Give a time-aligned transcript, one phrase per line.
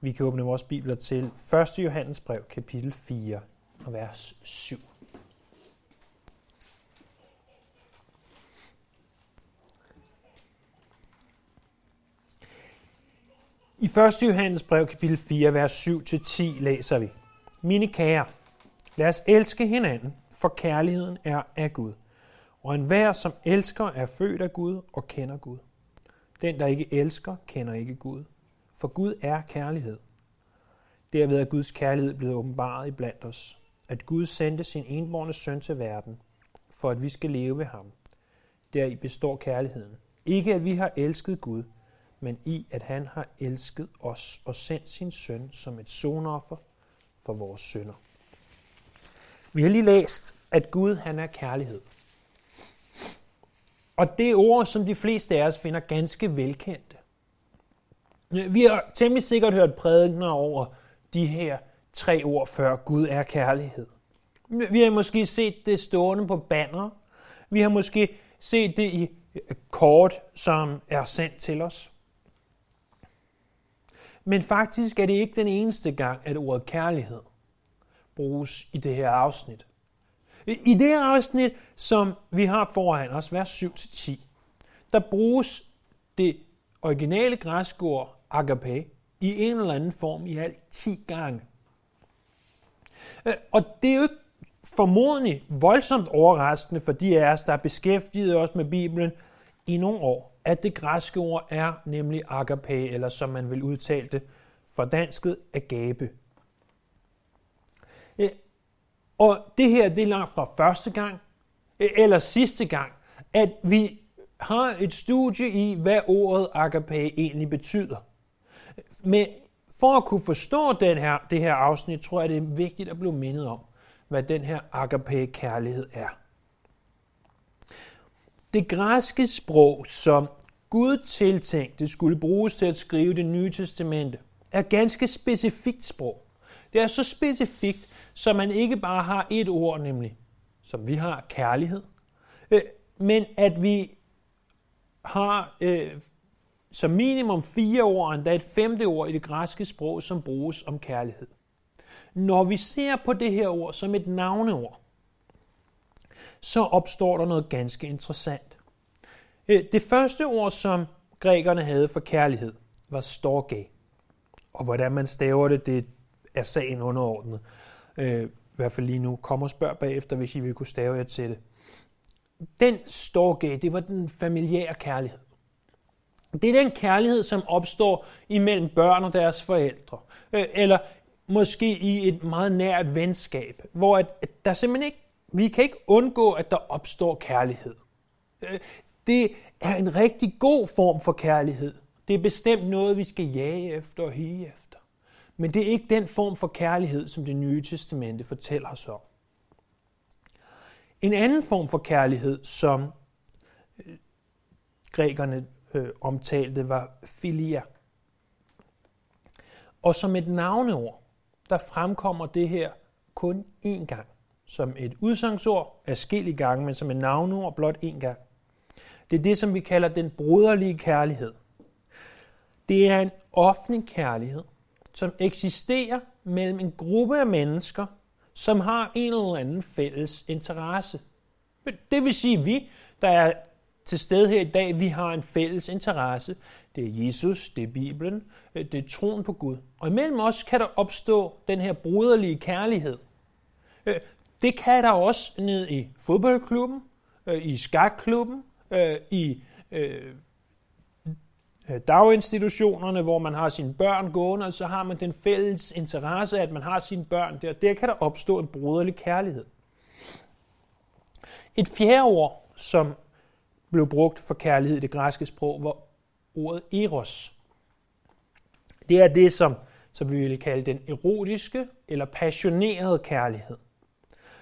[0.00, 1.30] Vi kan åbne vores bibler til
[1.78, 1.78] 1.
[1.78, 3.40] Johannes brev, kapitel 4,
[3.84, 4.76] og vers 7.
[13.78, 14.22] I 1.
[14.22, 17.08] Johannes brev, kapitel 4, vers 7-10 læser vi.
[17.62, 18.26] Mine kære,
[18.96, 21.92] lad os elske hinanden, for kærligheden er af Gud.
[22.62, 25.58] Og enhver, som elsker, er født af Gud og kender Gud.
[26.42, 28.24] Den, der ikke elsker, kender ikke Gud.
[28.78, 29.98] For Gud er kærlighed.
[31.12, 33.58] Derved er Guds kærlighed blevet åbenbaret i blandt os.
[33.88, 36.22] At Gud sendte sin enborne søn til verden,
[36.70, 37.92] for at vi skal leve ved ham.
[38.72, 39.96] Deri består kærligheden.
[40.26, 41.62] Ikke at vi har elsket Gud,
[42.20, 46.56] men i at han har elsket os og sendt sin søn som et sonoffer
[47.22, 48.00] for vores sønder.
[49.52, 51.80] Vi har lige læst, at Gud han er kærlighed.
[53.96, 56.87] Og det ord, som de fleste af os finder ganske velkendt,
[58.30, 60.66] vi har temmelig sikkert hørt prædikener over
[61.12, 61.58] de her
[61.92, 62.76] tre ord før.
[62.76, 63.86] Gud er kærlighed.
[64.70, 66.90] Vi har måske set det stående på banner.
[67.50, 71.92] Vi har måske set det i øh, kort, som er sendt til os.
[74.24, 77.20] Men faktisk er det ikke den eneste gang, at ordet kærlighed
[78.16, 79.66] bruges i det her afsnit.
[80.46, 84.24] I det her afsnit, som vi har foran os, vers 7-10,
[84.92, 85.70] der bruges
[86.18, 86.36] det
[86.82, 88.84] originale græske ord agape
[89.20, 91.40] i en eller anden form i alt 10 gange.
[93.26, 94.14] Øh, og det er jo ikke
[94.64, 99.12] formodentlig voldsomt overraskende for de af os, der er beskæftiget os med Bibelen
[99.66, 104.08] i nogle år, at det græske ord er nemlig agape, eller som man vil udtale
[104.08, 104.22] det,
[104.68, 106.10] fordansket agape.
[108.18, 108.30] Øh,
[109.18, 111.18] og det her, det er langt fra første gang,
[111.80, 112.92] øh, eller sidste gang,
[113.32, 114.00] at vi
[114.40, 117.96] har et studie i, hvad ordet agape egentlig betyder.
[119.08, 119.26] Men
[119.80, 122.98] for at kunne forstå den her, det her afsnit, tror jeg, det er vigtigt at
[122.98, 123.58] blive mindet om,
[124.08, 126.08] hvad den her agape-kærlighed er.
[128.54, 130.28] Det græske sprog, som
[130.70, 134.18] Gud tiltænkte skulle bruges til at skrive det nye testamente,
[134.52, 136.26] er ganske specifikt sprog.
[136.72, 140.16] Det er så specifikt, så man ikke bare har et ord, nemlig
[140.62, 141.82] som vi har kærlighed,
[142.50, 142.62] øh,
[142.96, 143.98] men at vi
[145.04, 145.92] har øh,
[146.72, 150.78] som minimum fire ord, endda et femte ord i det græske sprog, som bruges om
[150.78, 151.26] kærlighed.
[152.14, 154.80] Når vi ser på det her ord som et navneord,
[156.40, 158.58] så opstår der noget ganske interessant.
[159.48, 160.84] Øh, det første ord, som
[161.20, 162.52] grækerne havde for kærlighed,
[162.88, 163.68] var storge.
[164.52, 165.86] Og hvordan man staver det, det
[166.34, 167.40] er sagen underordnet.
[167.96, 169.16] Øh, I hvert fald lige nu.
[169.16, 171.38] Kom og spørg bagefter, hvis I vil kunne stave jer til det.
[172.60, 175.18] Den storge, det var den familiære kærlighed.
[176.32, 179.98] Det er den kærlighed, som opstår imellem børn og deres forældre.
[180.32, 180.78] Øh, eller
[181.26, 186.32] måske i et meget nært venskab, hvor at, der simpelthen ikke, vi kan ikke undgå,
[186.32, 187.74] at der opstår kærlighed.
[188.42, 188.58] Øh,
[189.06, 191.74] det er en rigtig god form for kærlighed.
[192.08, 194.78] Det er bestemt noget, vi skal jage efter og hige efter.
[195.36, 199.00] Men det er ikke den form for kærlighed, som det nye testamente fortæller os om.
[201.02, 202.92] En anden form for kærlighed, som
[203.86, 203.96] øh,
[204.92, 207.62] grækerne øh, omtalte, var filia.
[209.82, 211.02] Og som et navneord,
[211.50, 212.70] der fremkommer det her
[213.14, 214.06] kun én gang.
[214.46, 218.18] Som et udsangsord i gange, men som et navneord blot én gang.
[219.10, 221.32] Det er det, som vi kalder den broderlige kærlighed.
[222.68, 224.42] Det er en offentlig kærlighed,
[224.94, 227.86] som eksisterer mellem en gruppe af mennesker,
[228.34, 231.00] som har en eller anden fælles interesse.
[231.90, 232.70] Det vil sige, at vi,
[233.02, 233.32] der er
[233.88, 236.36] til stede her i dag, vi har en fælles interesse.
[236.76, 239.56] Det er Jesus, det er Bibelen, øh, det er troen på Gud.
[239.78, 242.98] Og imellem os kan der opstå den her broderlige kærlighed.
[243.86, 243.96] Øh,
[244.42, 246.82] det kan der også ned i fodboldklubben,
[247.26, 248.44] øh, i skakklubben,
[249.10, 249.42] i
[251.88, 256.52] daginstitutionerne, hvor man har sine børn gående, og så har man den fælles interesse, at
[256.52, 257.52] man har sine børn der.
[257.52, 259.44] Der kan der opstå en broderlig kærlighed.
[261.56, 262.94] Et fjerde ord, som
[263.70, 265.84] blev brugt for kærlighed i det græske sprog, hvor
[266.34, 267.32] ordet eros.
[268.88, 269.54] Det er det, som,
[269.92, 273.56] som vi vil kalde den erotiske eller passionerede kærlighed.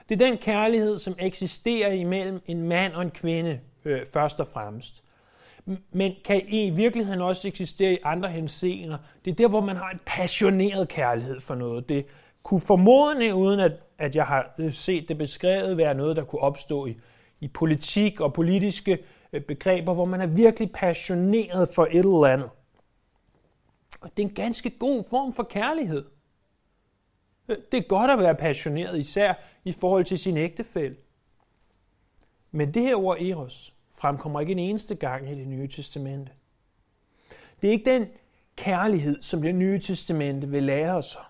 [0.09, 4.47] Det er den kærlighed, som eksisterer imellem en mand og en kvinde, øh, først og
[4.47, 5.03] fremmest
[5.93, 8.99] men kan i virkeligheden også eksistere i andre henseender.
[9.25, 11.89] Det er der, hvor man har en passioneret kærlighed for noget.
[11.89, 12.07] Det
[12.43, 16.43] kunne formodentlig, uden at, at jeg har øh, set det beskrevet, være noget, der kunne
[16.43, 16.97] opstå i,
[17.41, 18.99] i politik og politiske øh,
[19.33, 22.51] Øh, begreber, hvor man er virkelig passioneret for et eller andet.
[24.01, 26.05] Og det er en ganske god form for kærlighed.
[27.49, 29.35] Øh, det er godt at være passioneret, især
[29.65, 30.97] i forhold til sin ægtefælle.
[32.51, 36.33] Men det her ord eros fremkommer ikke en eneste gang i det nye testamente.
[37.61, 38.07] Det er ikke den
[38.57, 41.25] kærlighed, som det nye testamente vil lære os om.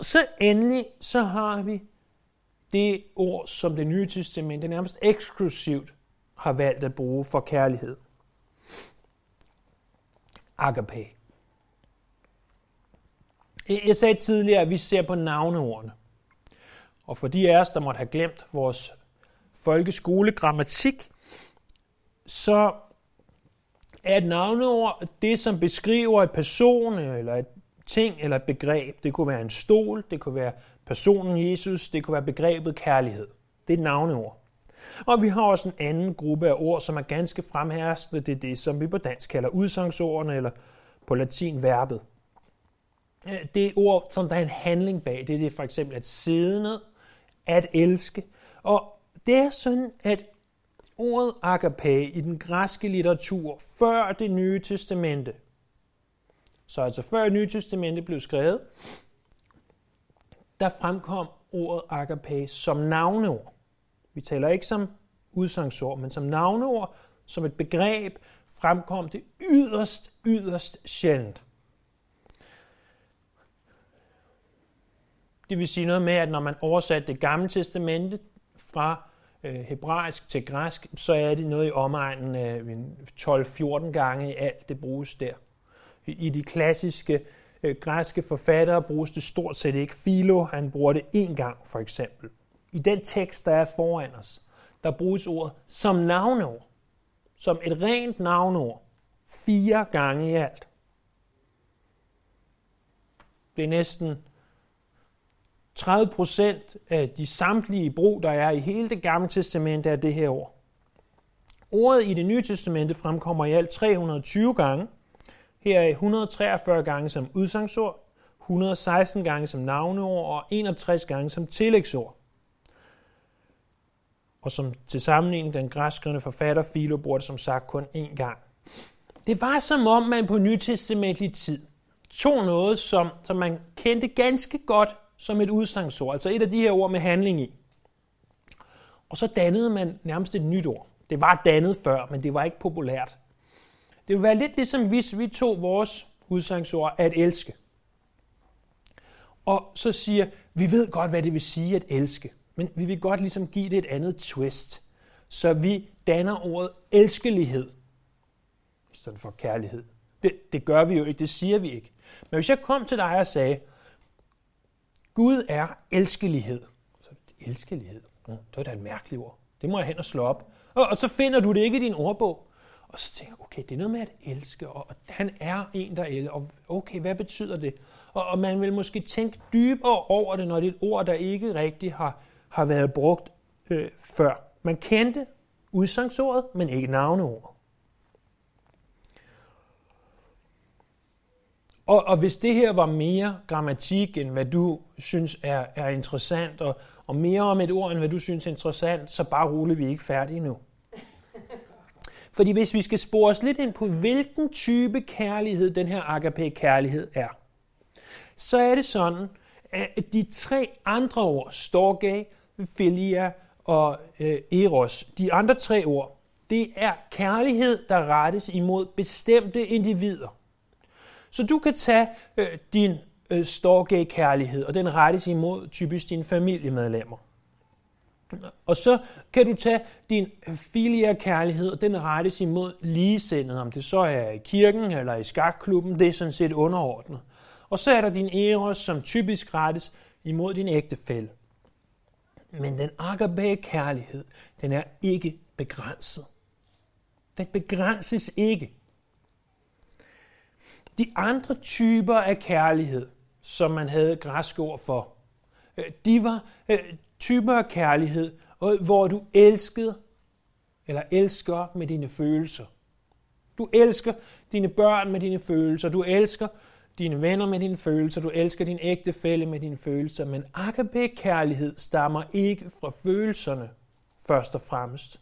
[0.00, 1.82] Så endelig så har vi
[2.72, 5.94] det ord, som det nye testamente nærmest eksklusivt
[6.44, 7.96] har valgt at bruge for kærlighed.
[10.58, 11.06] Agape.
[13.68, 15.92] Jeg sagde tidligere, at vi ser på navneordene.
[17.04, 18.92] Og for de af os, der måtte have glemt vores
[19.54, 21.10] folkeskolegrammatik,
[22.26, 22.74] så
[24.02, 27.46] er et navneord det, som beskriver et person, eller et
[27.86, 29.02] ting, eller et begreb.
[29.02, 30.52] Det kunne være en stol, det kunne være
[30.86, 33.28] personen Jesus, det kunne være begrebet kærlighed.
[33.68, 34.43] Det er et navneord.
[35.06, 38.20] Og vi har også en anden gruppe af ord, som er ganske fremherskende.
[38.20, 40.50] Det er det, som vi på dansk kalder udsangsordene, eller
[41.06, 42.00] på latin verbet.
[43.26, 45.24] Øh, det er ord, som der er en handling bag.
[45.26, 46.80] Det er det for eksempel at sidde ned,
[47.46, 48.24] at elske.
[48.62, 50.26] Og det er sådan, at
[50.98, 55.32] ordet agape i den græske litteratur før det nye testamente,
[56.66, 58.60] så altså før det nye testamente blev skrevet,
[60.60, 63.53] der fremkom ordet agape som navneord.
[64.14, 64.88] Vi taler ikke som
[65.32, 66.96] udsangsord, men som navneord,
[67.26, 68.18] som et begreb,
[68.48, 71.42] fremkom det yderst, yderst sjældent.
[75.50, 78.18] Det vil sige noget med, at når man oversatte det gamle testamente
[78.56, 79.10] fra
[79.44, 82.78] øh, hebraisk til græsk, så er det noget i omegnen af øh,
[83.20, 85.32] 12-14 gange alt det bruges der.
[86.06, 87.20] I de klassiske
[87.62, 89.94] øh, græske forfattere bruges det stort set ikke.
[90.04, 92.30] Philo, han bruger det én gang for eksempel.
[92.74, 94.42] I den tekst, der er foran os,
[94.84, 96.66] der bruges ordet som navneord.
[97.36, 98.82] Som et rent navneord.
[99.28, 100.68] Fire gange i alt.
[103.56, 104.24] Det er næsten
[105.74, 110.14] 30 procent af de samtlige brug, der er i hele det gamle testamente, er det
[110.14, 110.54] her ord.
[111.70, 114.86] Ordet i det nye testamente fremkommer i alt 320 gange.
[115.60, 118.08] Her er 143 gange som udsangsord,
[118.40, 122.16] 116 gange som navneord og 61 gange som tillægsord.
[124.44, 128.38] Og som til sammenligning den græskrivende forfatter Philo bruger det som sagt kun én gang.
[129.26, 131.66] Det var som om man på nytestamentlig tid
[132.10, 136.60] tog noget, som, som man kendte ganske godt som et udsangsord, altså et af de
[136.60, 137.54] her ord med handling i.
[139.08, 140.86] Og så dannede man nærmest et nyt ord.
[141.10, 143.16] Det var dannet før, men det var ikke populært.
[144.08, 147.52] Det ville være lidt ligesom hvis vi tog vores udsangsord at elske.
[149.46, 153.00] Og så siger, vi ved godt, hvad det vil sige at elske, men vi vil
[153.00, 154.82] godt ligesom give det et andet twist.
[155.28, 157.70] Så vi danner ordet elskelighed,
[158.92, 159.84] i stedet for kærlighed.
[160.22, 161.92] Det, det gør vi jo ikke, det siger vi ikke.
[162.30, 163.60] Men hvis jeg kom til dig og sagde,
[165.14, 166.62] Gud er elskelighed.
[167.00, 167.10] Så
[167.40, 169.38] elskelighed, det var da et mærkeligt ord.
[169.60, 170.50] Det må jeg hen og slå op.
[170.74, 172.50] Og, og så finder du det ikke i din ordbog.
[172.88, 175.64] Og så tænker jeg, okay, det er noget med at elske, og, og han er
[175.74, 176.30] en, der elsker.
[176.30, 177.74] Og okay, hvad betyder det?
[178.12, 181.12] Og, og man vil måske tænke dybere over det, når det er et ord, der
[181.12, 182.22] ikke rigtig har,
[182.54, 183.32] har været brugt
[183.70, 184.44] øh, før.
[184.62, 185.26] Man kendte
[185.72, 187.50] udsagsordet, men ikke navneordet.
[191.86, 196.60] Og, og hvis det her var mere grammatik, end hvad du synes er, er interessant,
[196.60, 199.78] og, og mere om et ord, end hvad du synes er interessant, så bare rolig,
[199.78, 200.58] vi er ikke færdige nu.
[202.32, 207.10] Fordi hvis vi skal spore os lidt ind på, hvilken type kærlighed den her agape-kærlighed
[207.14, 207.28] er,
[208.36, 209.28] så er det sådan,
[209.72, 212.26] at de tre andre ord, storge,
[212.76, 213.32] filia
[213.64, 216.20] og øh, eros, de andre tre ord,
[216.50, 220.36] det er kærlighed, der rettes imod bestemte individer.
[221.30, 222.94] Så du kan tage øh, din
[223.30, 227.16] øh, storge-kærlighed, og den rettes imod typisk dine familiemedlemmer.
[228.66, 228.98] Og så
[229.32, 229.80] kan du tage
[230.10, 235.14] din øh, filia-kærlighed, og den rettes imod ligesindede, om det så er i kirken eller
[235.14, 237.20] i skakklubben, det er sådan set underordnet.
[237.70, 239.92] Og så er der din eros, som typisk rettes
[240.24, 241.28] imod din ægtefælle.
[242.60, 244.24] Men den agape-kærlighed,
[244.60, 246.24] den er ikke begrænset.
[247.38, 248.72] Den begrænses ikke.
[250.98, 253.08] De andre typer af kærlighed,
[253.42, 255.12] som man havde græsk ord for,
[255.76, 256.78] øh, de var øh,
[257.18, 258.32] typer af kærlighed,
[258.80, 259.98] hvor du elskede
[260.86, 262.64] eller elsker med dine følelser.
[263.58, 264.12] Du elsker
[264.52, 266.48] dine børn med dine følelser, du elsker
[266.98, 272.22] dine venner med dine følelser, du elsker din ægtefælle med dine følelser, men agape-kærlighed stammer
[272.32, 273.70] ikke fra følelserne
[274.26, 275.12] først og fremmest.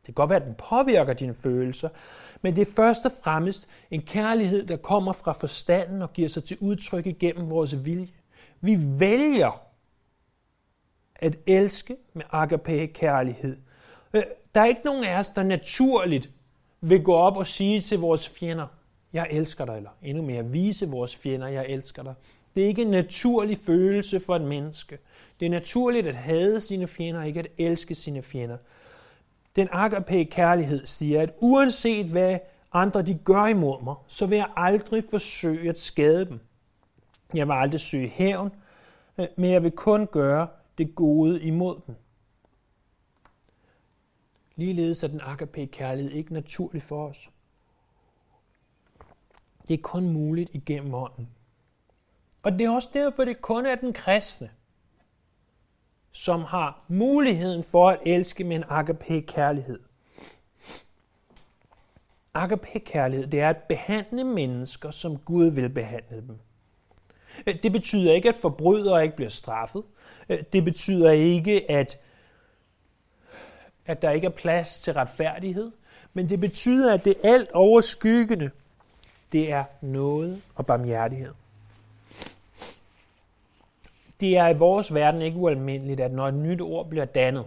[0.00, 1.88] Det kan godt være, at den påvirker dine følelser,
[2.42, 6.44] men det er først og fremmest en kærlighed, der kommer fra forstanden og giver sig
[6.44, 8.08] til udtryk igennem vores vilje.
[8.60, 9.60] Vi vælger
[11.16, 13.56] at elske med agape-kærlighed.
[14.14, 14.22] Øh,
[14.54, 16.30] der er ikke nogen af os, der naturligt
[16.80, 18.66] vil gå op og sige til vores fjender,
[19.12, 22.14] jeg elsker dig, eller endnu mere vise vores fjender, jeg elsker dig.
[22.54, 24.98] Det er ikke en naturlig følelse for et menneske.
[25.40, 28.56] Det er naturligt at hade sine fjender, ikke at elske sine fjender.
[29.56, 32.38] Den agape kærlighed siger, at uanset hvad
[32.72, 36.40] andre de gør imod mig, så vil jeg aldrig forsøge at skade dem.
[37.34, 38.50] Jeg vil aldrig søge hævn,
[39.18, 40.48] øh, men jeg vil kun gøre
[40.78, 41.94] det gode imod dem.
[44.56, 47.30] Ligeledes er den agape kærlighed ikke naturlig for os.
[49.68, 51.28] Det er kun muligt igennem ånden.
[52.42, 54.50] Og det er også derfor, det kun er den kristne,
[56.12, 59.80] som har muligheden for at elske med en agape-kærlighed.
[62.34, 66.38] Agape-kærlighed, det er at behandle mennesker, som Gud vil behandle dem.
[67.62, 69.82] Det betyder ikke, at forbrydere ikke bliver straffet.
[70.28, 72.00] Det betyder ikke, at,
[73.86, 75.72] at der ikke er plads til retfærdighed.
[76.14, 78.50] Men det betyder, at det alt overskyggende,
[79.32, 81.32] det er noget og barmhjertighed
[84.20, 87.44] det er i vores verden ikke ualmindeligt, at når et nyt ord bliver dannet,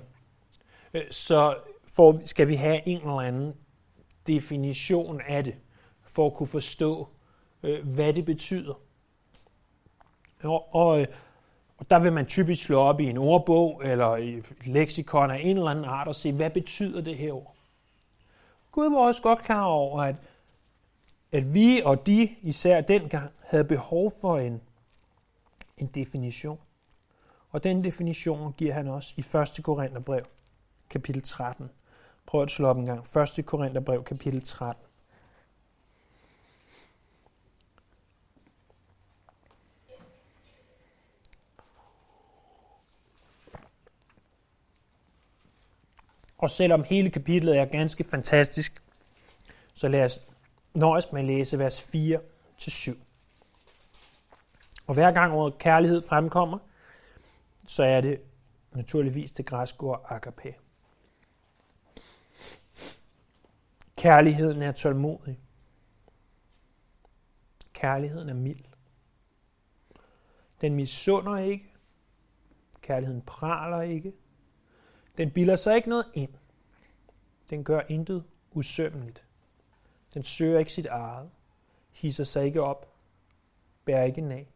[0.94, 1.56] øh, så
[1.94, 3.54] får, skal vi have en eller anden
[4.28, 5.56] definition af det,
[6.04, 7.08] for at kunne forstå,
[7.64, 8.74] øh, hvad det betyder.
[10.44, 11.08] Og, og, øh,
[11.78, 15.40] og der vil man typisk slå op i en ordbog eller i et leksikon af
[15.44, 17.56] en eller anden art og se, hvad betyder det her ord.
[18.72, 20.16] Gud var også godt klar over, at,
[21.32, 24.62] at vi og de især dengang havde behov for en
[25.82, 26.60] en definition.
[27.50, 29.20] Og den definition giver han også i
[29.60, 29.64] 1.
[29.64, 30.26] Korintherbrev,
[30.90, 31.70] kapitel 13.
[32.26, 33.18] Prøv at slå op en gang.
[33.40, 33.46] 1.
[33.46, 34.84] Korintherbrev, kapitel 13.
[46.38, 48.84] Og selvom hele kapitlet er ganske fantastisk,
[49.74, 50.20] så lad os
[50.74, 52.22] nøjes med at læse vers 4
[52.58, 52.94] til 7.
[54.88, 56.58] Og hver gang ordet kærlighed fremkommer,
[57.68, 58.22] så er det
[58.72, 60.56] naturligvis det græske ord agape.
[63.98, 65.40] Kærligheden er tålmodig.
[67.74, 68.66] Kærligheden er mild.
[70.62, 71.74] Den misunder ikke.
[72.82, 74.14] Kærligheden praler ikke.
[75.18, 76.34] Den bilder sig ikke noget ind.
[77.50, 79.24] Den gør intet usømmeligt.
[80.14, 81.30] Den søger ikke sit eget.
[81.92, 82.94] Hisser sig ikke op.
[83.86, 84.48] Bærer ikke nag.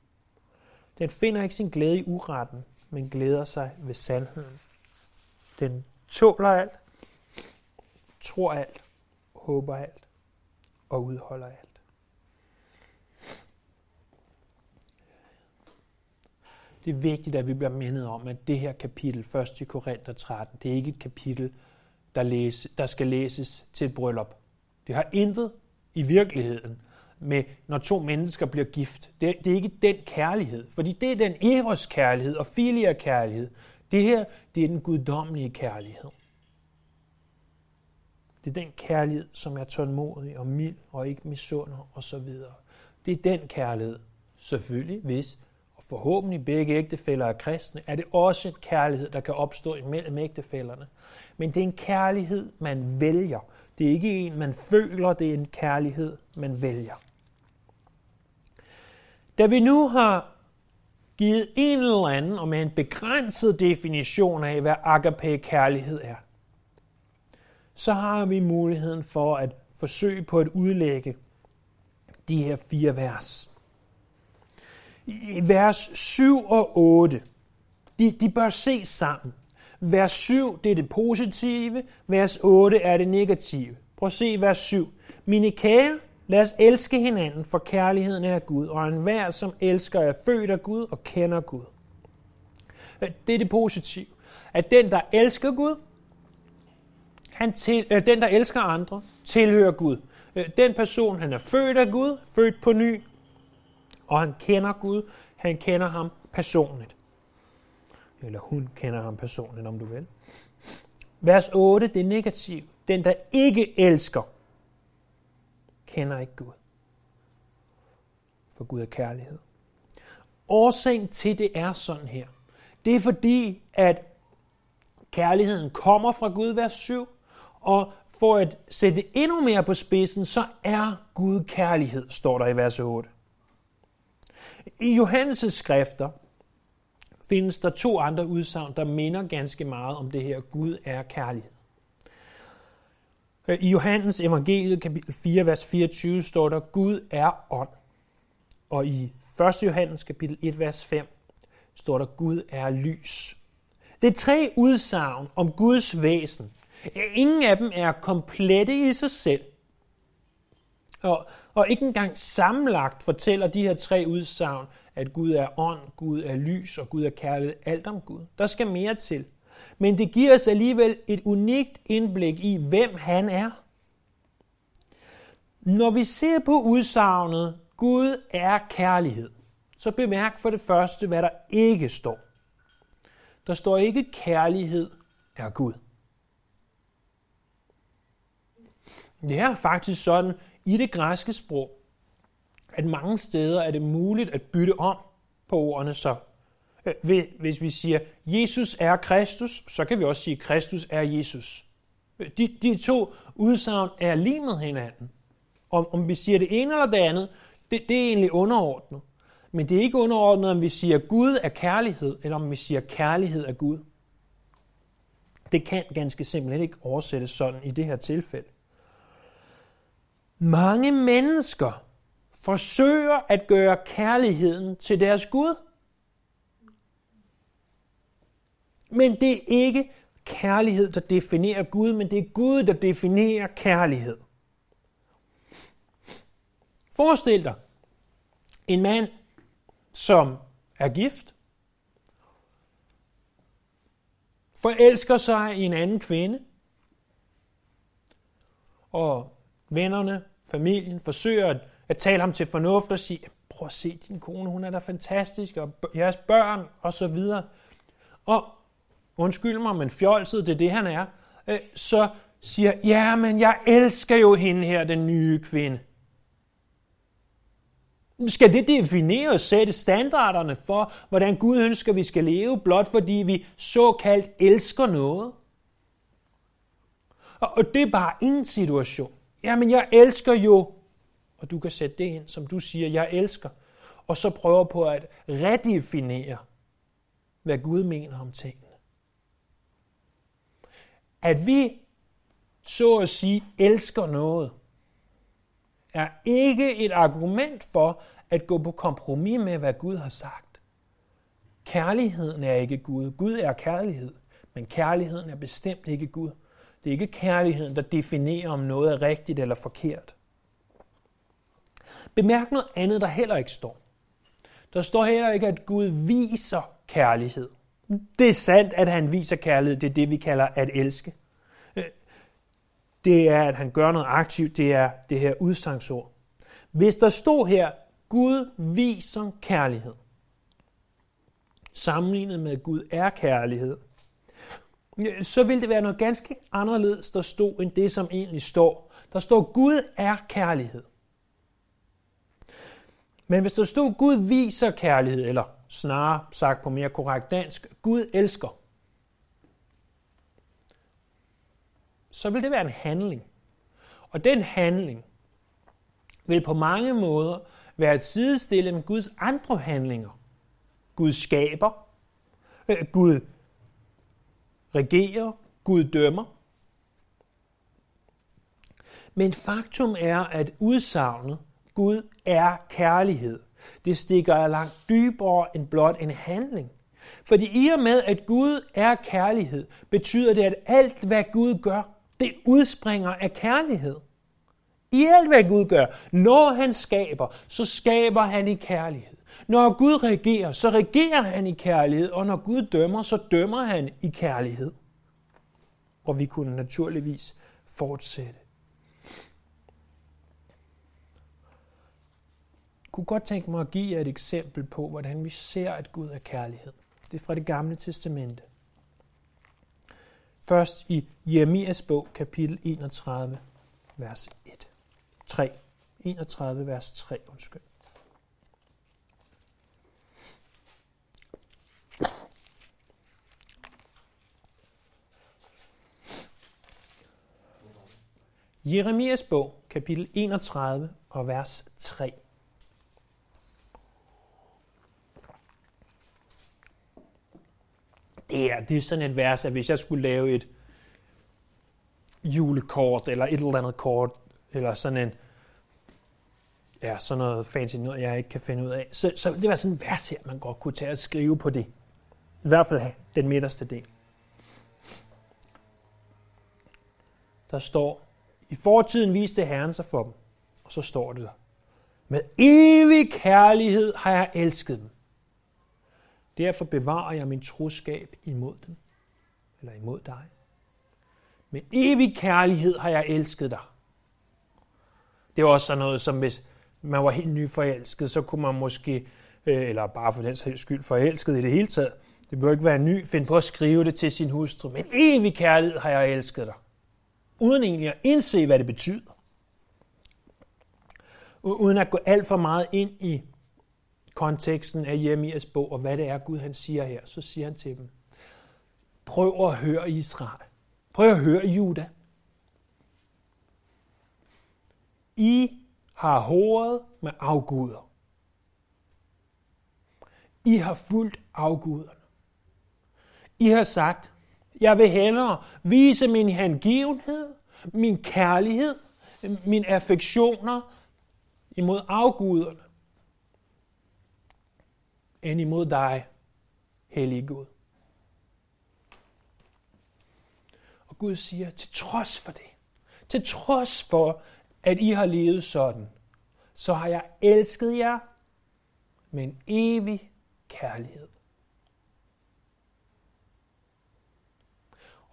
[0.98, 4.60] Den finder ikke sin glæde i uretten, men glæder sig ved sandheden.
[5.60, 6.80] Den tåler alt,
[8.22, 8.84] tror alt,
[9.36, 10.04] håber alt
[10.90, 11.60] og udholder alt.
[16.86, 19.26] Det er vigtigt, at vi bliver mindet om, at det her kapitel,
[19.62, 19.68] 1.
[19.68, 21.54] Korinther 13, det er ikke et kapitel,
[22.16, 24.36] der, læse, der skal læses til et bryllup.
[24.88, 25.52] Det har intet
[25.94, 26.82] i virkeligheden
[27.20, 29.10] med, når to mennesker bliver gift.
[29.22, 33.50] Det, det er ikke den kærlighed, fordi det er den eros kærlighed og filia kærlighed.
[33.92, 34.26] Det her,
[34.56, 36.10] det er den guddommelige kærlighed.
[38.44, 42.34] Det er den kærlighed, som er tålmodig og mild og ikke misunder osv.
[43.06, 44.00] Det er den kærlighed,
[44.38, 45.40] selvfølgelig, hvis
[45.76, 50.18] og forhåbentlig begge ægtefæller er kristne, er det også en kærlighed, der kan opstå imellem
[50.18, 50.88] ægtefællerne.
[51.38, 53.40] Men det er en kærlighed, man vælger.
[53.78, 56.96] Det er ikke en, man føler, det er en kærlighed, man vælger.
[59.38, 60.36] Da vi nu har
[61.18, 66.16] givet en eller anden og med en begrænset definition af, hvad agape-kærlighed er,
[67.76, 71.16] så har vi muligheden for at forsøge på at udlægge
[72.28, 73.52] de her fire vers.
[75.06, 77.22] I vers 7 og 8,
[78.00, 79.34] de, de bør ses sammen.
[79.92, 81.84] Vers 7, det er det positive.
[82.08, 83.76] Vers 8 er det negative.
[83.98, 84.88] Prøv at se vers 7.
[85.26, 90.14] Mine kære, Lad os elske hinanden, for kærligheden er Gud, og enhver, som elsker, er
[90.26, 91.62] født af Gud og kender Gud.
[93.02, 94.06] Øh, det er det positive.
[94.54, 95.76] At den, der elsker Gud,
[97.32, 99.98] han til, øh, den, der elsker andre, tilhører Gud.
[100.36, 103.02] Øh, den person, han er født af Gud, født på ny,
[104.08, 105.02] og han kender Gud,
[105.36, 106.96] han kender ham personligt.
[108.22, 110.08] Eller hun kender ham personligt, om du vil.
[111.22, 112.66] Vers 8, det er negativt.
[112.88, 114.22] Den, der ikke elsker,
[115.86, 116.54] kender ikke Gud.
[118.58, 119.38] For Gud er kærlighed.
[120.48, 122.28] Årsagen til det er sådan her.
[122.86, 124.06] Det er fordi, at
[125.12, 127.08] kærligheden kommer fra Gud, vers 7,
[127.62, 132.48] Og for at sætte det endnu mere på spidsen, så er Gud kærlighed, står der
[132.48, 133.10] i vers 8.
[134.80, 136.10] I Johannes' skrifter
[137.30, 140.40] findes der to andre udsagn, der minder ganske meget om det her.
[140.40, 141.52] Gud er kærlighed.
[143.48, 147.70] Øh, I Johannes evangeliet kapitel 4, vers 24 står der, Gud er ånd.
[148.70, 149.64] Og i 1.
[149.64, 151.08] Johannes kapitel 1, vers 5
[151.76, 153.38] står der, Gud er lys.
[154.02, 156.52] Det er tre udsagn om Guds væsen.
[157.14, 159.42] Ingen af dem er komplette i sig selv.
[161.06, 166.24] Og, og ikke engang sammenlagt fortæller de her tre udsagn, at Gud er ånd, Gud
[166.24, 167.56] er lys og Gud er kærlighed.
[167.66, 168.22] Alt om Gud.
[168.38, 169.26] Der skal mere til.
[169.78, 173.52] Men det giver os alligevel et unikt indblik i, hvem han er.
[175.62, 179.30] Når vi ser på udsagnet, Gud er kærlighed,
[179.78, 182.20] så bemærk for det første, hvad der ikke står.
[183.48, 184.92] Der står ikke, kærlighed
[185.36, 185.74] er Gud.
[189.22, 190.34] Det er faktisk sådan
[190.66, 191.72] i det græske sprog,
[192.74, 194.98] at mange steder er det muligt at bytte om
[195.48, 196.16] på ordene så.
[196.86, 201.66] Øh, hvis vi siger, Jesus er Kristus, så kan vi også sige, Kristus er Jesus.
[202.20, 205.12] Øh, de, de to udsagn er lige med hinanden.
[205.70, 207.30] Om, om vi siger det ene eller det andet,
[207.72, 209.02] det, det er egentlig underordnet.
[209.52, 212.80] Men det er ikke underordnet, om vi siger, Gud er kærlighed, eller om vi siger,
[212.80, 213.80] kærlighed er Gud.
[215.52, 218.48] Det kan ganske simpelthen ikke oversættes sådan i det her tilfælde.
[220.40, 221.86] Mange mennesker
[222.40, 225.56] forsøger at gøre kærligheden til deres Gud.
[228.90, 229.92] Men det er ikke
[230.26, 234.18] kærlighed, der definerer Gud, men det er Gud, der definerer kærlighed.
[236.92, 237.56] Forestil dig
[238.68, 239.08] en mand,
[239.92, 240.38] som
[240.80, 241.34] er gift,
[244.54, 246.40] forelsker sig i en anden kvinde,
[248.92, 249.35] og
[249.70, 251.58] vennerne, familien forsøger at,
[251.90, 253.20] at tale ham til fornuft og sige,
[253.50, 257.44] prøv at se din kone, hun er da fantastisk, og jeres børn, og så videre.
[258.26, 258.46] Og
[259.18, 261.06] undskyld mig, men fjolset, det er det, han er,
[261.48, 262.10] øh, så
[262.42, 265.80] siger, ja, men jeg elsker jo hende her, den nye kvinde.
[268.28, 273.24] Skal det definere og sætte standarderne for, hvordan Gud ønsker, vi skal leve, blot fordi
[273.26, 275.32] vi såkaldt elsker noget?
[277.40, 279.12] Og det er bare en situation.
[279.46, 280.74] Jamen, jeg elsker jo,
[281.38, 283.50] og du kan sætte det ind, som du siger, jeg elsker,
[284.08, 286.38] og så prøver på at redefinere,
[287.44, 288.68] hvad Gud mener om tingene.
[291.22, 291.82] At vi,
[292.62, 294.52] så at sige, elsker noget,
[295.94, 300.62] er ikke et argument for at gå på kompromis med, hvad Gud har sagt.
[301.66, 303.12] Kærligheden er ikke Gud.
[303.12, 304.14] Gud er kærlighed,
[304.54, 306.32] men kærligheden er bestemt ikke Gud.
[306.86, 310.16] Det er ikke kærligheden, der definerer, om noget er rigtigt eller forkert.
[312.16, 313.82] Bemærk noget andet, der heller ikke står.
[314.74, 317.50] Der står heller ikke, at Gud viser kærlighed.
[318.20, 319.80] Det er sandt, at han viser kærlighed.
[319.80, 321.14] Det er det, vi kalder at elske.
[321.76, 321.84] Øh,
[323.06, 324.58] det er, at han gør noget aktivt.
[324.58, 326.12] Det er det her udsangsord.
[326.72, 327.72] Hvis der stod her,
[328.10, 329.94] Gud viser kærlighed,
[331.74, 333.78] sammenlignet med, at Gud er kærlighed,
[335.22, 338.92] så vil det være noget ganske anderledes, der stod, end det, som egentlig står.
[339.14, 340.84] Der står, Gud er kærlighed.
[343.28, 348.10] Men hvis der stod, Gud viser kærlighed, eller snarere sagt på mere korrekt dansk, Gud
[348.14, 348.58] elsker,
[352.12, 353.24] så vil det være en handling.
[354.10, 355.06] Og den handling
[356.26, 357.40] vil på mange måder
[357.78, 360.10] være at sidestille med Guds andre handlinger.
[360.10, 360.16] Øh,
[360.96, 361.88] Gud skaber,
[362.92, 363.20] Gud
[364.76, 365.32] regerer,
[365.64, 366.26] Gud dømmer.
[369.16, 371.38] Men faktum er, at udsagnet,
[371.74, 373.40] Gud er kærlighed,
[373.86, 376.72] det stikker langt dybere end blot en handling.
[377.24, 381.90] Fordi i og med, at Gud er kærlighed, betyder det, at alt, hvad Gud gør,
[382.20, 383.96] det udspringer af kærlighed.
[384.92, 389.15] I alt, hvad Gud gør, når han skaber, så skaber han i kærlighed.
[389.48, 393.90] Når Gud regerer, så regerer han i kærlighed, og når Gud dømmer, så dømmer han
[394.02, 394.72] i kærlighed.
[396.04, 398.40] Og vi kunne naturligvis fortsætte.
[402.84, 405.92] Jeg kunne godt tænke mig at give jer et eksempel på, hvordan vi ser, at
[405.92, 406.74] Gud er kærlighed.
[407.12, 408.44] Det er fra det gamle testamente.
[410.42, 413.40] Først i Jeremias bog, kapitel 31,
[413.98, 414.68] vers 1.
[415.28, 415.52] 3.
[416.00, 417.62] 31, vers 3, undskyld.
[428.66, 432.14] Jeremias bog, kapitel 31 og vers 3.
[438.30, 440.48] Det er, det er sådan et vers, at hvis jeg skulle lave et
[442.24, 444.12] julekort, eller et eller andet kort,
[444.54, 445.14] eller sådan en,
[446.82, 449.56] ja, sådan noget fancy noget, jeg ikke kan finde ud af, så, så det var
[449.56, 451.66] sådan et vers her, man godt kunne tage og skrive på det.
[452.44, 453.86] I hvert fald den midterste del.
[457.52, 458.05] Der står,
[458.50, 460.14] i fortiden viste Herren sig for dem,
[460.64, 461.38] og så står det der,
[462.08, 464.90] med evig kærlighed har jeg elsket dem.
[466.38, 468.76] Derfor bevarer jeg min troskab imod dem,
[469.62, 470.24] eller imod dig.
[471.52, 473.60] Med evig kærlighed har jeg elsket dig.
[475.36, 476.44] Det er også sådan noget, som hvis
[476.82, 479.08] man var helt nyforelsket, så kunne man måske,
[479.46, 481.92] øh, eller bare for den sags skyld forelsket i det hele taget,
[482.30, 484.70] det bør ikke være ny, finde på at skrive det til sin hustru.
[484.70, 486.56] Men evig kærlighed har jeg elsket dig.
[487.40, 489.12] Uden egentlig at indse, hvad det betyder.
[491.44, 493.22] Uden at gå alt for meget ind i
[494.14, 497.56] konteksten af Jeremias bog, og hvad det er, Gud han siger her, så siger han
[497.56, 497.90] til dem,
[499.06, 500.44] prøv at høre Israel.
[500.94, 501.90] Prøv at høre Juda.
[505.16, 505.60] I
[505.94, 507.90] har håret med afguder.
[510.46, 512.00] I har fulgt afguderne.
[513.40, 514.12] I har sagt,
[514.62, 517.34] jeg vil hellere vise min hengivenhed,
[517.74, 518.76] min kærlighed,
[519.46, 520.76] min affektioner
[521.52, 522.60] imod afguderne,
[525.22, 526.08] end imod dig,
[526.88, 527.46] hellige Gud.
[530.88, 532.50] Og Gud siger, til trods for det,
[533.08, 534.22] til trods for,
[534.64, 535.90] at I har levet sådan,
[536.54, 538.00] så har jeg elsket jer
[539.12, 540.12] med en evig
[540.48, 541.08] kærlighed.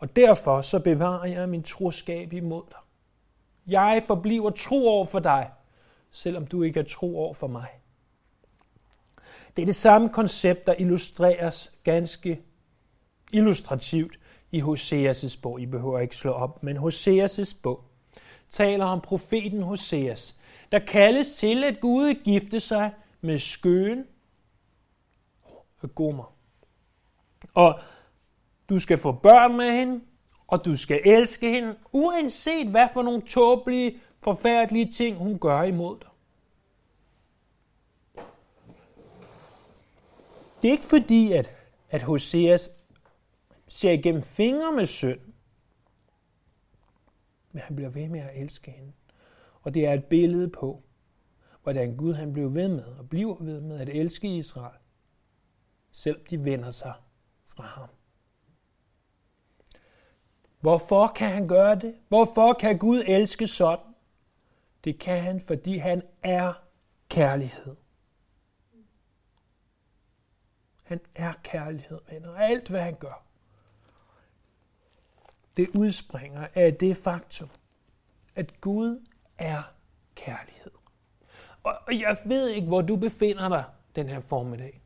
[0.03, 2.79] Og derfor så bevarer jeg min troskab imod dig.
[3.67, 5.51] Jeg forbliver tro over for dig,
[6.11, 7.69] selvom du ikke er tro over for mig.
[9.57, 12.41] Det er det samme koncept, der illustreres ganske
[13.33, 14.19] illustrativt
[14.53, 15.61] i Hoseas' bog.
[15.61, 17.85] I behøver ikke slå op, men Hoseas' bog
[18.51, 20.41] taler om profeten Hoseas,
[20.73, 24.07] der kaldes til, at Gud gifte sig med skøen
[25.95, 26.35] Gomer.
[27.55, 27.81] Og
[28.69, 30.01] du skal få børn med hende,
[30.47, 35.99] og du skal elske hende, uanset hvad for nogle tåbelige, forfærdelige ting hun gør imod
[35.99, 36.09] dig.
[40.63, 41.51] Det er ikke fordi, at,
[41.91, 42.71] at Hoseas
[43.69, 45.21] ser igennem fingre med synd,
[47.53, 48.93] men han bliver ved med at elske hende.
[49.63, 50.83] Og det er et billede på,
[51.63, 54.79] hvordan Gud han blev ved med og bliver ved med at elske Israel,
[55.93, 56.95] selv de vender sig
[57.47, 57.89] fra ham.
[60.63, 61.95] Hvorfor kan han gøre det?
[62.09, 63.87] Hvorfor kan Gud elske sådan?
[64.85, 66.53] Det kan han, fordi han er
[67.09, 67.77] kærlighed.
[70.83, 72.35] Han er kærlighed, venner.
[72.35, 73.23] Alt, hvad han gør,
[75.57, 77.51] det udspringer af det faktum,
[78.35, 79.07] at Gud
[79.39, 79.63] er
[80.15, 80.73] kærlighed.
[81.63, 83.65] Og jeg ved ikke, hvor du befinder dig
[83.97, 84.81] den her formiddag.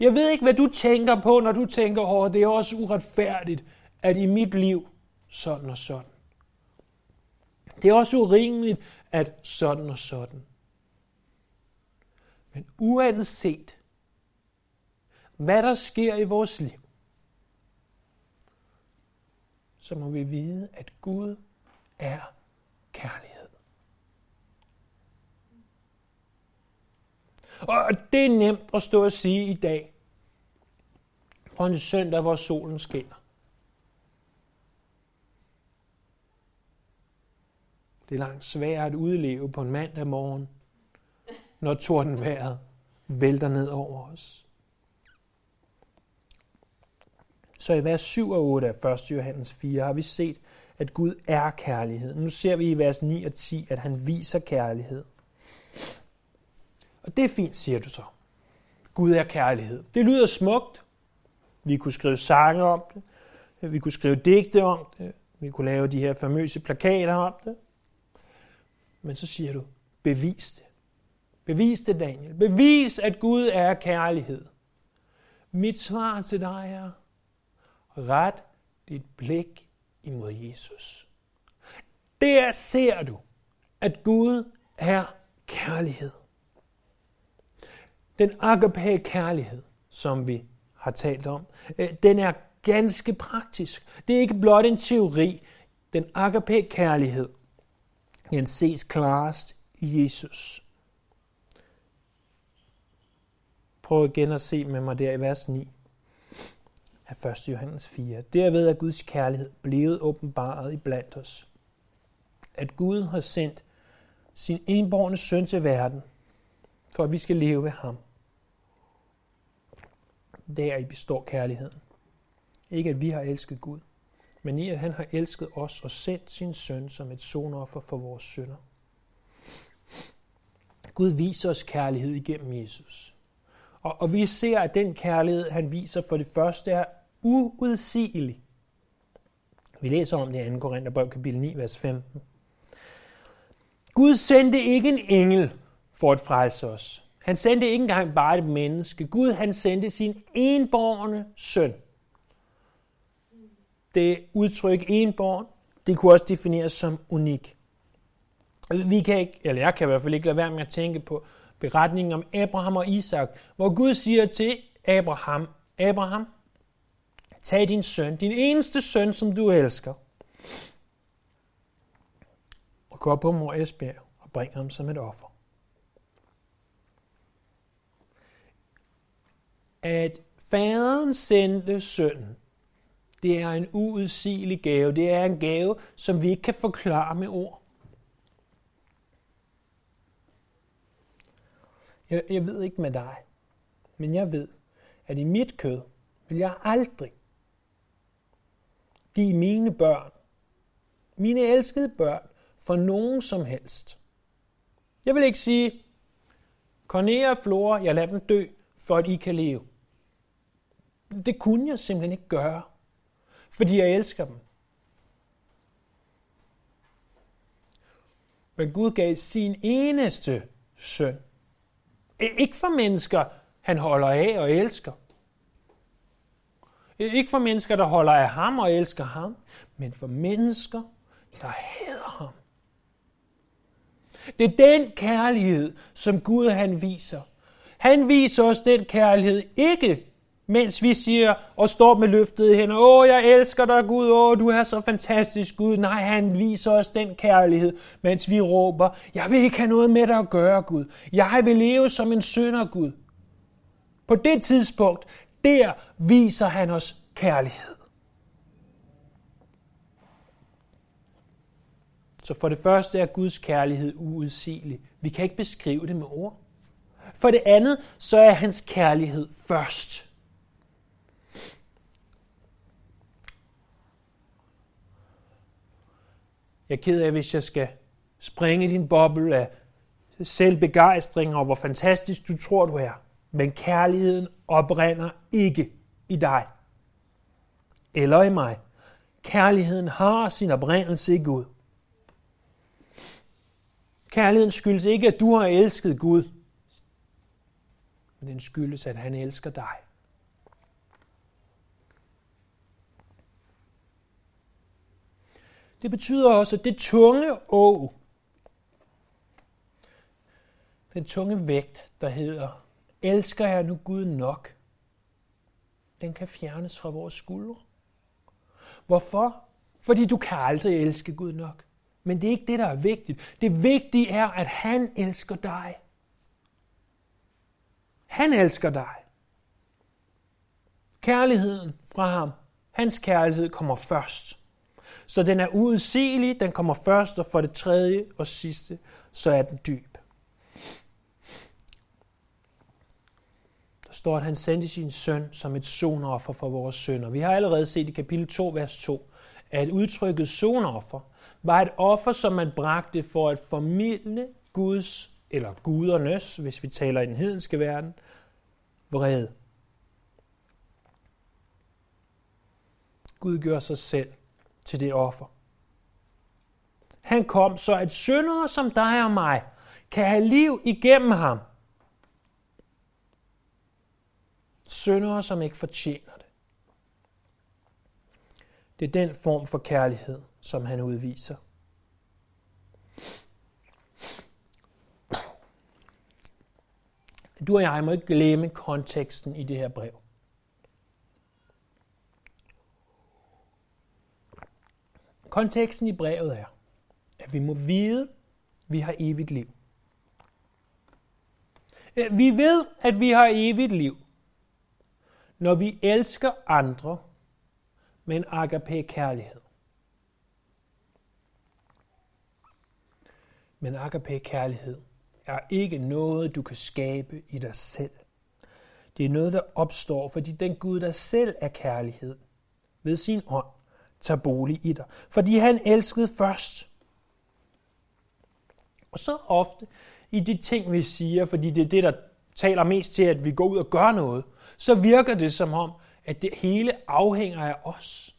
[0.00, 3.64] Jeg ved ikke, hvad du tænker på, når du tænker, at det er også uretfærdigt,
[4.02, 4.88] at i mit liv
[5.32, 6.10] sådan og sådan.
[7.82, 8.80] Det er også urimeligt,
[9.12, 10.46] at sådan og sådan.
[12.52, 13.78] Men uanset,
[15.36, 16.80] hvad der sker i vores liv,
[19.78, 21.36] så må vi vide, at Gud
[21.98, 22.20] er
[22.92, 23.48] kærlighed.
[27.60, 29.92] Og det er nemt at stå og sige i dag,
[31.56, 33.21] på en søndag, hvor solen skinner.
[38.12, 40.48] Det er langt sværere at udleve på en mandag morgen,
[41.60, 42.58] når tordenværet
[43.08, 44.46] vælter ned over os.
[47.58, 49.10] Så i vers 7 og 8 af 1.
[49.10, 50.40] Johannes 4 har vi set,
[50.78, 52.14] at Gud er kærlighed.
[52.14, 55.04] Nu ser vi i vers 9 og 10, at han viser kærlighed.
[57.02, 58.02] Og det er fint, siger du så.
[58.94, 59.84] Gud er kærlighed.
[59.94, 60.84] Det lyder smukt.
[61.64, 63.72] Vi kunne skrive sange om det.
[63.72, 65.12] Vi kunne skrive digte om det.
[65.38, 67.56] Vi kunne lave de her famøse plakater om det.
[69.02, 69.64] Men så siger du,
[70.02, 70.64] bevis det.
[71.44, 72.34] Bevis det, Daniel.
[72.34, 74.44] Bevis, at Gud er kærlighed.
[75.50, 76.90] Mit svar til dig er,
[77.96, 78.42] ret
[78.88, 79.68] dit blik
[80.02, 81.08] imod Jesus.
[82.20, 83.18] Der ser du,
[83.80, 85.14] at Gud er
[85.46, 86.10] kærlighed.
[88.18, 91.46] Den agape kærlighed, som vi har talt om,
[91.78, 93.86] øh, den er ganske praktisk.
[94.08, 95.42] Det er ikke blot en teori.
[95.92, 97.28] Den agape kærlighed
[98.30, 100.66] den ses klarest i Jesus.
[103.82, 105.68] Prøv igen at se med mig der i vers 9
[107.06, 107.48] af 1.
[107.48, 108.22] Johannes 4.
[108.22, 111.48] Derved er Guds kærlighed blevet åbenbaret i blandt os.
[112.54, 113.64] At Gud har sendt
[114.34, 116.02] sin enborgne søn til verden,
[116.90, 117.98] for at vi skal leve ved ham.
[120.56, 121.78] Der i består kærligheden.
[122.70, 123.80] Ikke at vi har elsket Gud,
[124.42, 127.96] men i at han har elsket os og sendt sin søn som et sonoffer for
[127.96, 128.56] vores synder.
[130.94, 133.14] Gud viser os kærlighed igennem Jesus.
[133.82, 136.84] Og, og vi ser, at den kærlighed, han viser for det første, er
[137.22, 138.40] uudsigelig.
[139.80, 140.58] Vi læser om det i 2.
[140.58, 142.22] Korintherbrev kapitel 9, vers 15.
[143.94, 145.52] Gud sendte ikke en engel
[145.94, 147.04] for at frelse os.
[147.18, 149.06] Han sendte ikke engang bare et menneske.
[149.06, 151.74] Gud han sendte sin enborgne søn.
[153.94, 155.46] Det udtryk enborn,
[155.86, 157.56] det kunne også defineres som unik.
[158.86, 161.00] Vi kan ikke, eller jeg kan i hvert fald ikke lade være med at tænke
[161.00, 161.24] på
[161.58, 166.26] beretningen om Abraham og Isak, hvor Gud siger til Abraham, Abraham,
[167.42, 169.94] tag din søn, din eneste søn, som du elsker,
[172.90, 175.32] og gå op på mor Esbjerg og bring ham som et offer.
[179.82, 182.36] At faderen sendte sønnen,
[183.22, 184.92] det er en uudsigelig gave.
[184.92, 187.62] Det er en gave, som vi ikke kan forklare med ord.
[192.10, 193.16] Jeg, jeg ved ikke med dig,
[193.96, 194.48] men jeg ved,
[195.06, 195.80] at i mit kød
[196.28, 197.12] vil jeg aldrig
[199.14, 200.10] give mine børn,
[201.16, 203.98] mine elskede børn, for nogen som helst.
[205.06, 205.82] Jeg vil ikke sige,
[206.86, 208.46] Cornelia og Flora, jeg lader dem dø,
[208.78, 209.66] for at I kan leve.
[211.26, 212.62] Det kunne jeg simpelthen ikke gøre,
[213.52, 214.38] fordi jeg elsker dem.
[218.56, 220.42] Men Gud gav sin eneste
[220.76, 221.18] søn
[222.38, 223.24] ikke for mennesker,
[223.60, 224.92] han holder af og elsker.
[226.98, 229.36] Ikke for mennesker, der holder af ham og elsker ham,
[229.76, 230.82] men for mennesker,
[231.40, 232.28] der hader ham.
[234.38, 237.20] Det er den kærlighed, som Gud han viser.
[237.78, 240.11] Han viser os den kærlighed ikke
[240.52, 244.48] mens vi siger og står med løftede hænder, åh, jeg elsker dig Gud, åh, du
[244.48, 245.76] er så fantastisk Gud.
[245.76, 250.06] Nej, han viser os den kærlighed, mens vi råber, jeg vil ikke have noget med
[250.06, 250.84] dig at gøre Gud.
[251.12, 252.92] Jeg vil leve som en sønder Gud.
[254.06, 255.06] På det tidspunkt,
[255.44, 257.74] der viser han os kærlighed.
[262.22, 264.80] Så for det første er Guds kærlighed uudsigelig.
[265.00, 266.40] Vi kan ikke beskrive det med ord.
[267.14, 270.11] For det andet, så er hans kærlighed først.
[276.72, 277.68] Jeg er ked af, hvis jeg skal
[278.18, 279.50] springe din boble af
[280.22, 282.90] selvbegejstring og hvor fantastisk du tror, du er.
[283.30, 285.72] Men kærligheden oprinder ikke
[286.08, 286.46] i dig
[287.94, 288.58] eller i mig.
[289.22, 291.44] Kærligheden har sin oprindelse i Gud.
[294.10, 296.28] Kærligheden skyldes ikke, at du har elsket Gud,
[298.20, 299.76] men den skyldes, at han elsker dig.
[305.82, 307.94] Det betyder også, at det tunge å,
[310.94, 312.64] den tunge vægt, der hedder,
[313.02, 314.54] elsker jeg nu Gud nok,
[316.00, 317.56] den kan fjernes fra vores skuldre.
[318.86, 319.44] Hvorfor?
[319.80, 321.64] Fordi du kan aldrig elske Gud nok.
[322.04, 323.20] Men det er ikke det, der er vigtigt.
[323.40, 325.78] Det vigtige er, at han elsker dig.
[328.06, 328.94] Han elsker dig.
[331.00, 332.30] Kærligheden fra ham,
[332.70, 334.41] hans kærlighed kommer først.
[335.12, 338.78] Så den er uudsigelig, den kommer først, og for det tredje og sidste,
[339.12, 339.98] så er den dyb.
[343.86, 347.10] Der står, at han sendte sin søn som et sonoffer for vores sønder.
[347.10, 349.10] Vi har allerede set i kapitel 2, vers 2,
[349.50, 351.00] at udtrykket sonoffer
[351.42, 357.00] var et offer, som man bragte for at formidle Guds, eller gudernes, hvis vi taler
[357.00, 357.94] i den hedenske verden,
[358.90, 359.32] vrede.
[363.20, 364.12] Gud gør sig selv
[364.64, 365.26] til det offer.
[367.00, 369.44] Han kom så, at syndere som dig og mig
[369.90, 371.38] kan have liv igennem ham.
[374.64, 376.26] Syndere, som ikke fortjener det.
[378.80, 381.36] Det er den form for kærlighed, som han udviser.
[387.46, 390.01] Du og jeg må ikke glemme konteksten i det her brev.
[395.32, 396.44] Konteksten i brevet er,
[397.18, 398.08] at vi må vide, at
[398.68, 399.50] vi har evigt liv.
[401.96, 403.96] Øh, vi ved, at vi har evigt liv,
[405.38, 406.98] når vi elsker andre
[408.04, 409.40] med en agape kærlighed.
[413.60, 414.80] Men agape kærlighed
[415.26, 417.92] er ikke noget, du kan skabe i dig selv.
[418.96, 422.18] Det er noget, der opstår, fordi den Gud, der selv er kærlighed,
[422.82, 423.61] ved sin ånd,
[424.02, 424.84] tager bolig i dig.
[425.08, 426.70] Fordi han elskede først.
[428.92, 429.66] Og så ofte
[430.10, 431.92] i de ting, vi siger, fordi det er det, der
[432.34, 434.24] taler mest til, at vi går ud og gør noget,
[434.56, 435.72] så virker det som om,
[436.04, 438.16] at det hele afhænger af os.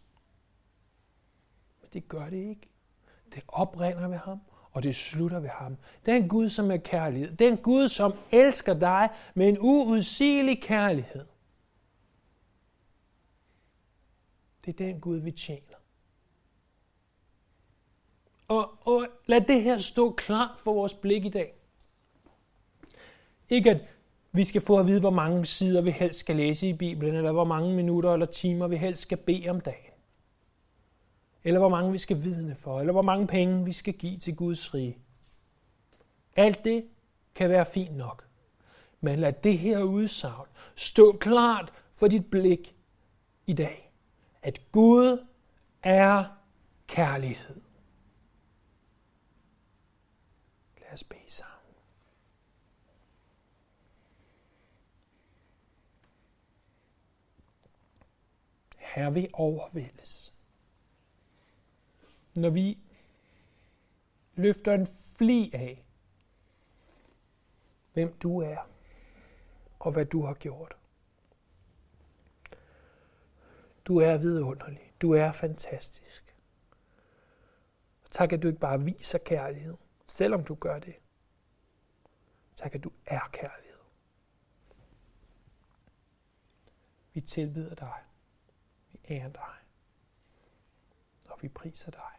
[1.82, 2.70] Men det gør det ikke.
[3.36, 4.40] Det oprinder ved ham,
[4.72, 5.78] og det slutter ved ham.
[6.06, 7.36] Den Gud, som er kærlighed.
[7.36, 11.26] Den Gud, som elsker dig med en uudsigelig kærlighed.
[14.66, 15.73] Det er den Gud, vi tjener.
[18.48, 21.54] Og, og lad det her stå klart for vores blik i dag.
[23.50, 23.82] Ikke at
[24.32, 27.32] vi skal få at vide, hvor mange sider vi helst skal læse i Bibelen, eller
[27.32, 29.94] hvor mange minutter eller timer vi helst skal bede om dagen.
[31.44, 34.36] Eller hvor mange vi skal vidne for, eller hvor mange penge vi skal give til
[34.36, 34.98] Guds rige.
[36.36, 36.86] Alt det
[37.36, 38.28] kan være fint nok.
[39.02, 42.76] Men lad det her udsagn stå klart for dit blik
[43.48, 43.92] i dag.
[44.42, 45.26] At Gud
[45.84, 46.24] er
[46.88, 47.63] kærlighed.
[50.94, 51.76] Lad os bede sammen.
[58.78, 60.34] Herre, vi overvældes.
[62.34, 62.80] Når vi
[64.36, 65.84] løfter en fli af,
[67.94, 68.70] hvem du er
[69.80, 70.78] og hvad du har gjort.
[73.86, 74.94] Du er vidunderlig.
[75.02, 76.36] Du er fantastisk.
[78.12, 79.78] Tak, at du ikke bare viser kærlighed,
[80.14, 80.96] selvom du gør det.
[82.56, 83.80] Tak, at du er kærlighed.
[87.14, 88.04] Vi tilbyder dig.
[88.92, 89.56] Vi ærer dig.
[91.30, 92.12] Og vi priser dig.